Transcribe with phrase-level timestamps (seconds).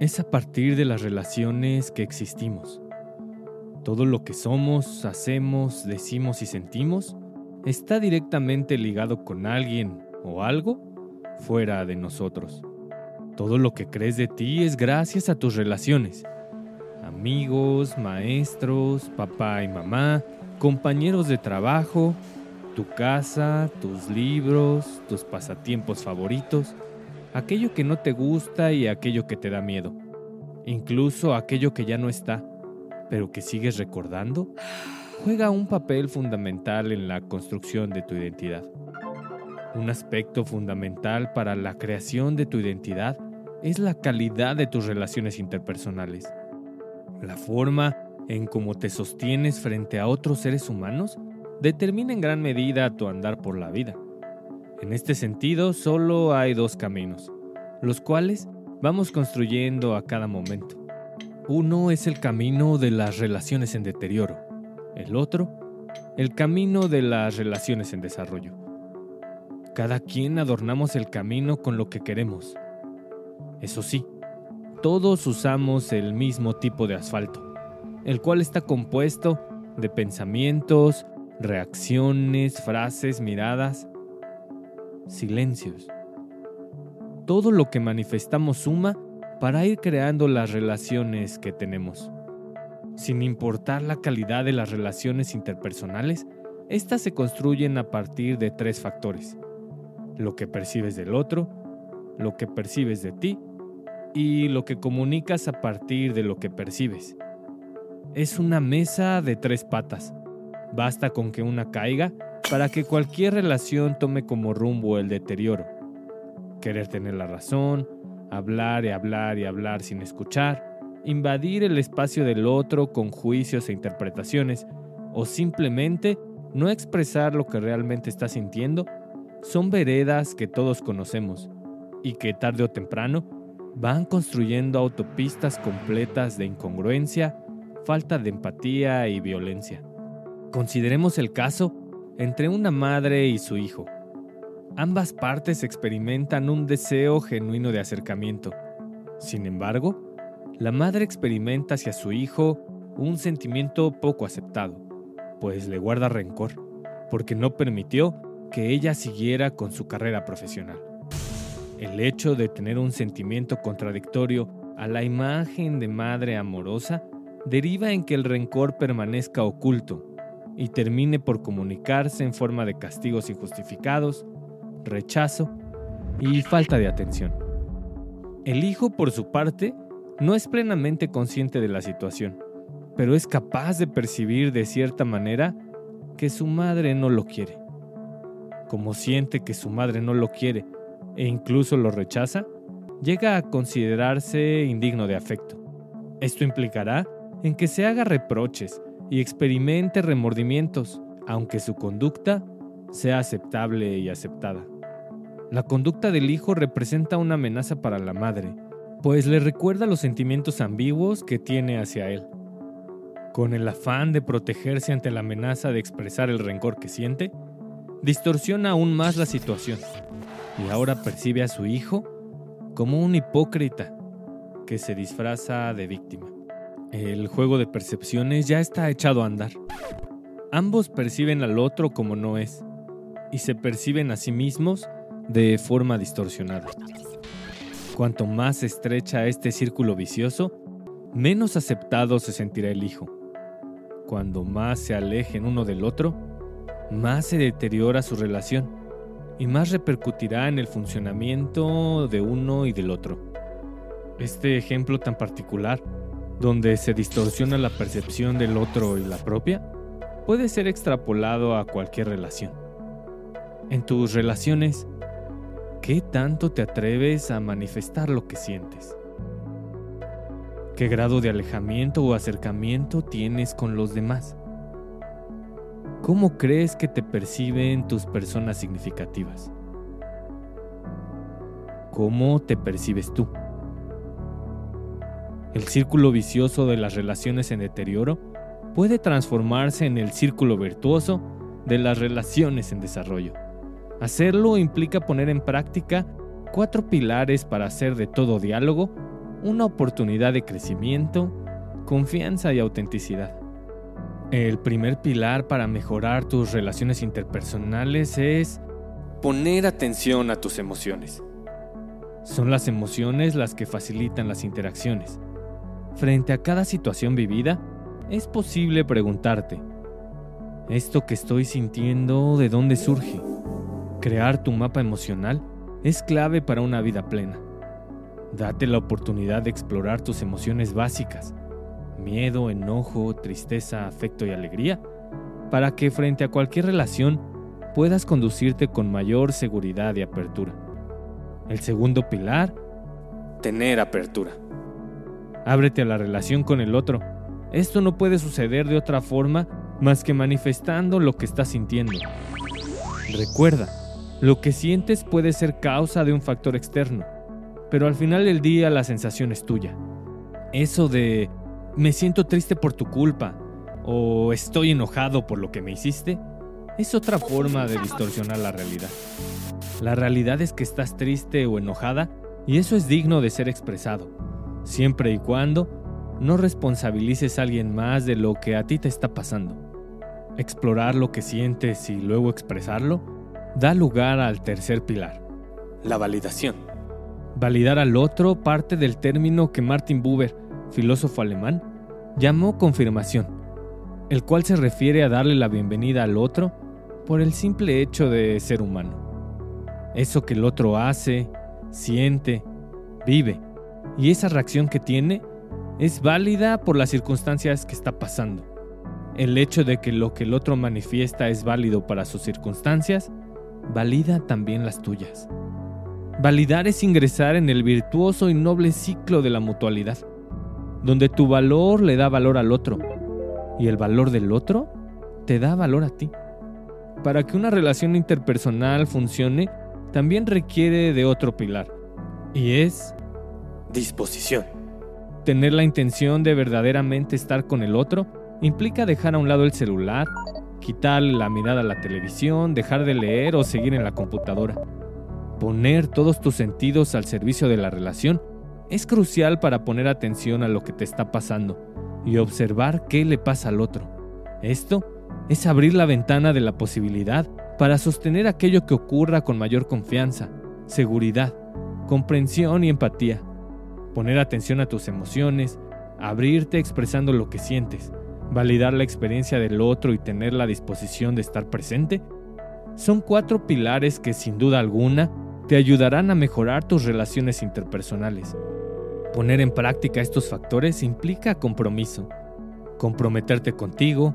[0.00, 2.80] Es a partir de las relaciones que existimos.
[3.84, 7.18] Todo lo que somos, hacemos, decimos y sentimos
[7.66, 10.80] está directamente ligado con alguien o algo
[11.40, 12.62] fuera de nosotros.
[13.36, 16.24] Todo lo que crees de ti es gracias a tus relaciones.
[17.04, 20.24] Amigos, maestros, papá y mamá,
[20.58, 22.14] compañeros de trabajo,
[22.74, 26.74] tu casa, tus libros, tus pasatiempos favoritos
[27.32, 29.92] aquello que no te gusta y aquello que te da miedo,
[30.66, 32.44] incluso aquello que ya no está,
[33.08, 34.54] pero que sigues recordando,
[35.24, 38.64] juega un papel fundamental en la construcción de tu identidad.
[39.74, 43.16] Un aspecto fundamental para la creación de tu identidad
[43.62, 46.32] es la calidad de tus relaciones interpersonales.
[47.22, 47.96] La forma
[48.28, 51.18] en cómo te sostienes frente a otros seres humanos
[51.60, 53.94] determina en gran medida tu andar por la vida.
[54.80, 57.30] En este sentido, solo hay dos caminos,
[57.82, 58.48] los cuales
[58.80, 60.74] vamos construyendo a cada momento.
[61.48, 64.38] Uno es el camino de las relaciones en deterioro,
[64.96, 65.50] el otro,
[66.16, 68.54] el camino de las relaciones en desarrollo.
[69.74, 72.54] Cada quien adornamos el camino con lo que queremos.
[73.60, 74.06] Eso sí,
[74.82, 77.52] todos usamos el mismo tipo de asfalto,
[78.06, 79.38] el cual está compuesto
[79.76, 81.04] de pensamientos,
[81.38, 83.89] reacciones, frases, miradas,
[85.10, 85.88] silencios.
[87.26, 88.96] Todo lo que manifestamos suma
[89.40, 92.10] para ir creando las relaciones que tenemos.
[92.96, 96.26] Sin importar la calidad de las relaciones interpersonales,
[96.68, 99.36] estas se construyen a partir de tres factores.
[100.16, 101.48] Lo que percibes del otro,
[102.18, 103.38] lo que percibes de ti
[104.14, 107.16] y lo que comunicas a partir de lo que percibes.
[108.14, 110.12] Es una mesa de tres patas.
[110.72, 112.12] Basta con que una caiga
[112.50, 115.64] para que cualquier relación tome como rumbo el deterioro.
[116.60, 117.88] Querer tener la razón,
[118.30, 123.72] hablar y hablar y hablar sin escuchar, invadir el espacio del otro con juicios e
[123.72, 124.66] interpretaciones,
[125.12, 126.18] o simplemente
[126.52, 128.84] no expresar lo que realmente está sintiendo,
[129.42, 131.48] son veredas que todos conocemos
[132.02, 133.24] y que tarde o temprano
[133.76, 137.38] van construyendo autopistas completas de incongruencia,
[137.84, 139.82] falta de empatía y violencia.
[140.50, 141.74] Consideremos el caso
[142.20, 143.86] entre una madre y su hijo.
[144.76, 148.52] Ambas partes experimentan un deseo genuino de acercamiento.
[149.18, 150.14] Sin embargo,
[150.58, 152.62] la madre experimenta hacia su hijo
[152.98, 154.76] un sentimiento poco aceptado,
[155.40, 156.52] pues le guarda rencor,
[157.10, 158.14] porque no permitió
[158.52, 160.78] que ella siguiera con su carrera profesional.
[161.78, 167.02] El hecho de tener un sentimiento contradictorio a la imagen de madre amorosa
[167.46, 170.09] deriva en que el rencor permanezca oculto
[170.60, 174.26] y termine por comunicarse en forma de castigos injustificados,
[174.84, 175.50] rechazo
[176.20, 177.32] y falta de atención.
[178.44, 179.74] El hijo, por su parte,
[180.20, 182.44] no es plenamente consciente de la situación,
[182.94, 185.56] pero es capaz de percibir de cierta manera
[186.18, 187.58] que su madre no lo quiere.
[188.68, 190.66] Como siente que su madre no lo quiere
[191.16, 192.44] e incluso lo rechaza,
[193.02, 195.58] llega a considerarse indigno de afecto.
[196.20, 197.08] Esto implicará
[197.42, 202.42] en que se haga reproches y experimente remordimientos, aunque su conducta
[202.92, 204.64] sea aceptable y aceptada.
[205.50, 208.54] La conducta del hijo representa una amenaza para la madre,
[209.02, 212.24] pues le recuerda los sentimientos ambiguos que tiene hacia él.
[213.32, 217.32] Con el afán de protegerse ante la amenaza de expresar el rencor que siente,
[218.02, 219.78] distorsiona aún más la situación
[220.58, 222.04] y ahora percibe a su hijo
[222.74, 223.92] como un hipócrita
[224.66, 226.39] que se disfraza de víctima.
[226.92, 229.52] El juego de percepciones ya está echado a andar.
[230.50, 232.64] Ambos perciben al otro como no es
[233.30, 234.88] y se perciben a sí mismos
[235.28, 236.66] de forma distorsionada.
[237.96, 240.52] Cuanto más estrecha este círculo vicioso,
[241.14, 243.06] menos aceptado se sentirá el hijo.
[244.08, 246.16] Cuando más se alejen uno del otro,
[246.90, 248.68] más se deteriora su relación
[249.38, 253.32] y más repercutirá en el funcionamiento de uno y del otro.
[254.18, 255.80] Este ejemplo tan particular,
[256.40, 259.62] donde se distorsiona la percepción del otro y la propia,
[260.26, 262.52] puede ser extrapolado a cualquier relación.
[263.68, 264.86] En tus relaciones,
[265.82, 268.96] ¿qué tanto te atreves a manifestar lo que sientes?
[270.76, 274.34] ¿Qué grado de alejamiento o acercamiento tienes con los demás?
[276.00, 279.52] ¿Cómo crees que te perciben tus personas significativas?
[281.92, 283.28] ¿Cómo te percibes tú?
[285.54, 288.20] El círculo vicioso de las relaciones en deterioro
[288.74, 291.20] puede transformarse en el círculo virtuoso
[291.66, 293.32] de las relaciones en desarrollo.
[294.00, 296.06] Hacerlo implica poner en práctica
[296.52, 298.94] cuatro pilares para hacer de todo diálogo
[299.42, 301.32] una oportunidad de crecimiento,
[301.84, 303.34] confianza y autenticidad.
[304.30, 308.60] El primer pilar para mejorar tus relaciones interpersonales es
[309.20, 311.22] poner atención a tus emociones.
[312.22, 315.18] Son las emociones las que facilitan las interacciones.
[315.96, 317.60] Frente a cada situación vivida,
[318.10, 319.60] es posible preguntarte,
[320.68, 323.20] ¿esto que estoy sintiendo de dónde surge?
[324.00, 325.42] Crear tu mapa emocional
[325.84, 327.38] es clave para una vida plena.
[328.32, 331.34] Date la oportunidad de explorar tus emociones básicas,
[331.98, 334.80] miedo, enojo, tristeza, afecto y alegría,
[335.50, 337.20] para que frente a cualquier relación
[337.74, 340.54] puedas conducirte con mayor seguridad y apertura.
[341.48, 342.54] El segundo pilar,
[343.42, 344.32] tener apertura.
[345.46, 347.00] Ábrete a la relación con el otro.
[347.52, 349.48] Esto no puede suceder de otra forma
[349.80, 351.98] más que manifestando lo que estás sintiendo.
[353.16, 353.68] Recuerda,
[354.20, 357.04] lo que sientes puede ser causa de un factor externo,
[357.70, 359.74] pero al final del día la sensación es tuya.
[360.52, 361.30] Eso de
[361.76, 363.34] me siento triste por tu culpa
[363.84, 366.18] o estoy enojado por lo que me hiciste
[366.78, 368.88] es otra forma de distorsionar la realidad.
[369.80, 372.10] La realidad es que estás triste o enojada
[372.46, 374.10] y eso es digno de ser expresado,
[374.64, 375.80] siempre y cuando
[376.20, 379.56] no responsabilices a alguien más de lo que a ti te está pasando.
[380.36, 383.00] Explorar lo que sientes y luego expresarlo
[383.56, 385.20] da lugar al tercer pilar,
[385.82, 386.54] la validación.
[387.36, 390.36] Validar al otro parte del término que Martin Buber,
[390.70, 391.62] filósofo alemán,
[392.16, 393.26] llamó confirmación,
[394.10, 396.52] el cual se refiere a darle la bienvenida al otro
[397.06, 399.90] por el simple hecho de ser humano.
[399.94, 401.28] Eso que el otro hace,
[401.70, 402.44] siente,
[403.06, 403.40] vive,
[403.98, 405.22] y esa reacción que tiene
[405.78, 408.44] es válida por las circunstancias que está pasando.
[409.16, 413.10] El hecho de que lo que el otro manifiesta es válido para sus circunstancias,
[413.74, 415.28] valida también las tuyas.
[416.22, 419.98] Validar es ingresar en el virtuoso y noble ciclo de la mutualidad,
[420.82, 422.78] donde tu valor le da valor al otro
[423.58, 424.68] y el valor del otro
[425.26, 426.10] te da valor a ti.
[427.02, 429.48] Para que una relación interpersonal funcione,
[429.92, 431.68] también requiere de otro pilar,
[432.34, 432.94] y es
[433.72, 434.44] disposición.
[435.24, 438.06] Tener la intención de verdaderamente estar con el otro
[438.40, 440.06] implica dejar a un lado el celular,
[440.60, 444.54] quitar la mirada a la televisión, dejar de leer o seguir en la computadora.
[445.38, 448.22] Poner todos tus sentidos al servicio de la relación
[448.70, 451.58] es crucial para poner atención a lo que te está pasando
[452.06, 453.90] y observar qué le pasa al otro.
[454.42, 454.84] Esto
[455.28, 457.26] es abrir la ventana de la posibilidad
[457.58, 460.30] para sostener aquello que ocurra con mayor confianza,
[460.66, 461.34] seguridad,
[461.88, 463.20] comprensión y empatía.
[463.94, 465.58] Poner atención a tus emociones,
[465.98, 467.92] abrirte expresando lo que sientes,
[468.30, 472.00] validar la experiencia del otro y tener la disposición de estar presente,
[472.76, 475.10] son cuatro pilares que sin duda alguna
[475.48, 478.36] te ayudarán a mejorar tus relaciones interpersonales.
[479.12, 482.08] Poner en práctica estos factores implica compromiso.
[482.78, 484.14] Comprometerte contigo,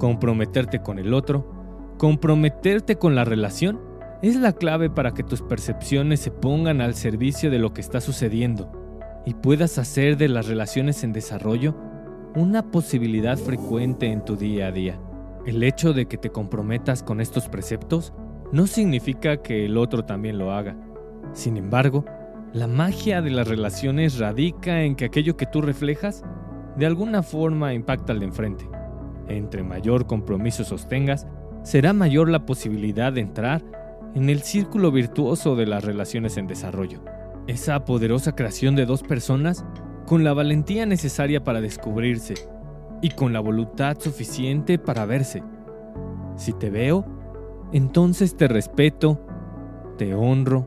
[0.00, 1.48] comprometerte con el otro,
[1.98, 3.80] comprometerte con la relación
[4.22, 8.00] es la clave para que tus percepciones se pongan al servicio de lo que está
[8.00, 8.83] sucediendo
[9.26, 11.74] y puedas hacer de las relaciones en desarrollo
[12.34, 15.00] una posibilidad frecuente en tu día a día.
[15.46, 18.12] El hecho de que te comprometas con estos preceptos
[18.52, 20.76] no significa que el otro también lo haga.
[21.32, 22.04] Sin embargo,
[22.52, 26.22] la magia de las relaciones radica en que aquello que tú reflejas
[26.76, 28.68] de alguna forma impacta al de enfrente.
[29.28, 31.26] Entre mayor compromiso sostengas,
[31.62, 33.62] será mayor la posibilidad de entrar
[34.14, 37.02] en el círculo virtuoso de las relaciones en desarrollo.
[37.46, 39.64] Esa poderosa creación de dos personas
[40.06, 42.34] con la valentía necesaria para descubrirse
[43.02, 45.42] y con la voluntad suficiente para verse.
[46.36, 47.04] Si te veo,
[47.72, 49.20] entonces te respeto,
[49.98, 50.66] te honro,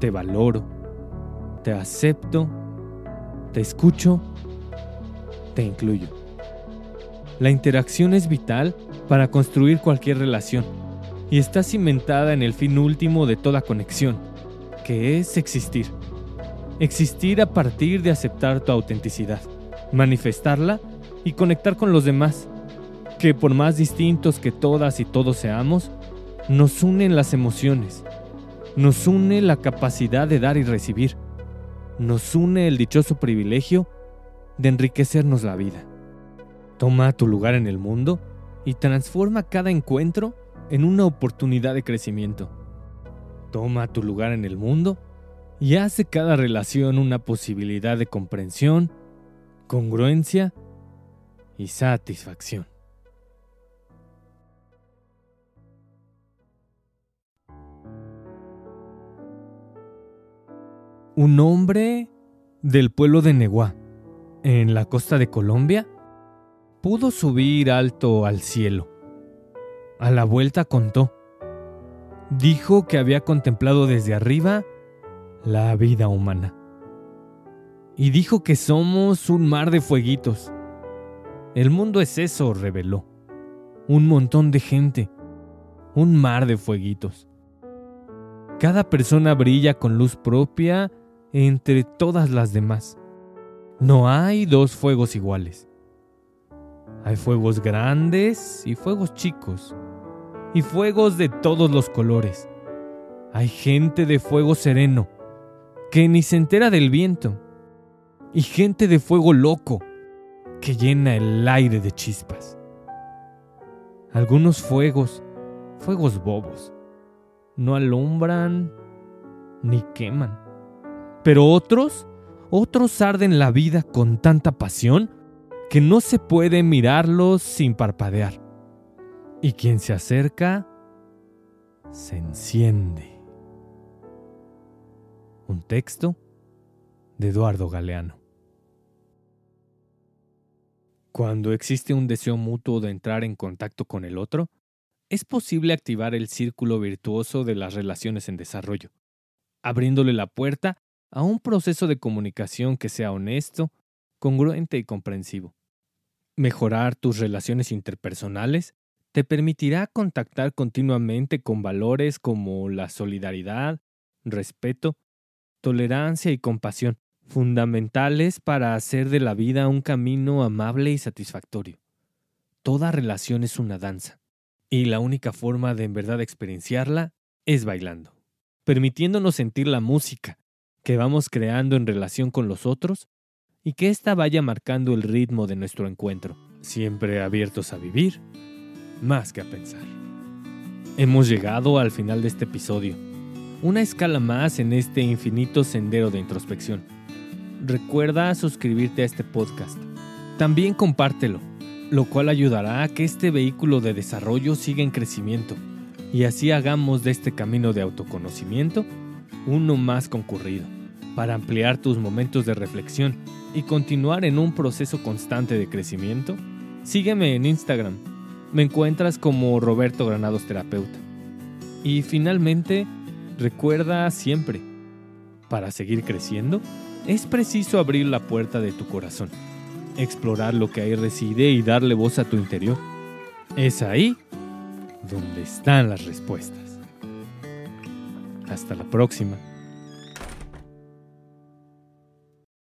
[0.00, 0.64] te valoro,
[1.62, 2.48] te acepto,
[3.52, 4.20] te escucho
[5.54, 6.08] te incluyo.
[7.40, 8.74] La interacción es vital
[9.08, 10.64] para construir cualquier relación
[11.30, 14.18] y está cimentada en el fin último de toda conexión,
[14.84, 15.86] que es existir.
[16.78, 19.40] Existir a partir de aceptar tu autenticidad,
[19.92, 20.80] manifestarla
[21.24, 22.48] y conectar con los demás,
[23.18, 25.90] que por más distintos que todas y todos seamos,
[26.48, 28.04] nos unen las emociones,
[28.76, 31.16] nos une la capacidad de dar y recibir,
[31.98, 33.88] nos une el dichoso privilegio
[34.58, 35.84] de enriquecernos la vida.
[36.76, 38.20] Toma tu lugar en el mundo
[38.64, 40.34] y transforma cada encuentro
[40.70, 42.63] en una oportunidad de crecimiento.
[43.54, 44.98] Toma tu lugar en el mundo
[45.60, 48.90] y hace cada relación una posibilidad de comprensión,
[49.68, 50.52] congruencia
[51.56, 52.66] y satisfacción.
[61.14, 62.10] Un hombre
[62.60, 63.76] del pueblo de Neguá,
[64.42, 65.86] en la costa de Colombia,
[66.82, 68.90] pudo subir alto al cielo.
[70.00, 71.12] A la vuelta contó.
[72.30, 74.64] Dijo que había contemplado desde arriba
[75.44, 76.54] la vida humana.
[77.96, 80.52] Y dijo que somos un mar de fueguitos.
[81.54, 83.04] El mundo es eso, reveló.
[83.86, 85.10] Un montón de gente.
[85.94, 87.28] Un mar de fueguitos.
[88.58, 90.90] Cada persona brilla con luz propia
[91.32, 92.98] entre todas las demás.
[93.78, 95.68] No hay dos fuegos iguales.
[97.04, 99.76] Hay fuegos grandes y fuegos chicos,
[100.54, 102.48] y fuegos de todos los colores.
[103.32, 105.08] Hay gente de fuego sereno,
[105.90, 107.40] que ni se entera del viento,
[108.32, 109.80] y gente de fuego loco,
[110.60, 112.56] que llena el aire de chispas.
[114.12, 115.22] Algunos fuegos,
[115.80, 116.72] fuegos bobos,
[117.56, 118.72] no alumbran
[119.62, 120.38] ni queman.
[121.24, 122.06] Pero otros,
[122.50, 125.10] otros arden la vida con tanta pasión
[125.68, 128.43] que no se puede mirarlos sin parpadear.
[129.44, 130.66] Y quien se acerca,
[131.92, 133.20] se enciende.
[135.48, 136.16] Un texto
[137.18, 138.18] de Eduardo Galeano.
[141.12, 144.48] Cuando existe un deseo mutuo de entrar en contacto con el otro,
[145.10, 148.92] es posible activar el círculo virtuoso de las relaciones en desarrollo,
[149.62, 150.78] abriéndole la puerta
[151.10, 153.70] a un proceso de comunicación que sea honesto,
[154.18, 155.54] congruente y comprensivo.
[156.34, 158.74] Mejorar tus relaciones interpersonales
[159.14, 163.78] te permitirá contactar continuamente con valores como la solidaridad,
[164.24, 164.96] respeto,
[165.60, 171.78] tolerancia y compasión, fundamentales para hacer de la vida un camino amable y satisfactorio.
[172.64, 174.18] Toda relación es una danza,
[174.68, 177.12] y la única forma de en verdad experienciarla
[177.46, 178.16] es bailando,
[178.64, 180.38] permitiéndonos sentir la música
[180.82, 183.06] que vamos creando en relación con los otros
[183.62, 188.20] y que ésta vaya marcando el ritmo de nuestro encuentro, siempre abiertos a vivir
[189.02, 189.82] más que a pensar.
[190.96, 192.96] Hemos llegado al final de este episodio,
[193.62, 196.82] una escala más en este infinito sendero de introspección.
[197.64, 199.78] Recuerda suscribirte a este podcast.
[200.38, 201.40] También compártelo,
[201.90, 205.56] lo cual ayudará a que este vehículo de desarrollo siga en crecimiento
[206.12, 208.84] y así hagamos de este camino de autoconocimiento
[209.46, 210.64] uno más concurrido,
[211.14, 213.16] para ampliar tus momentos de reflexión
[213.54, 216.36] y continuar en un proceso constante de crecimiento,
[216.82, 218.13] sígueme en Instagram.
[218.52, 220.98] Me encuentras como Roberto Granados Terapeuta.
[221.82, 222.86] Y finalmente,
[223.38, 224.60] recuerda siempre,
[225.48, 226.60] para seguir creciendo,
[227.06, 229.28] es preciso abrir la puerta de tu corazón,
[229.98, 232.78] explorar lo que ahí reside y darle voz a tu interior.
[233.56, 234.16] Es ahí
[235.10, 236.78] donde están las respuestas.
[238.48, 239.36] Hasta la próxima.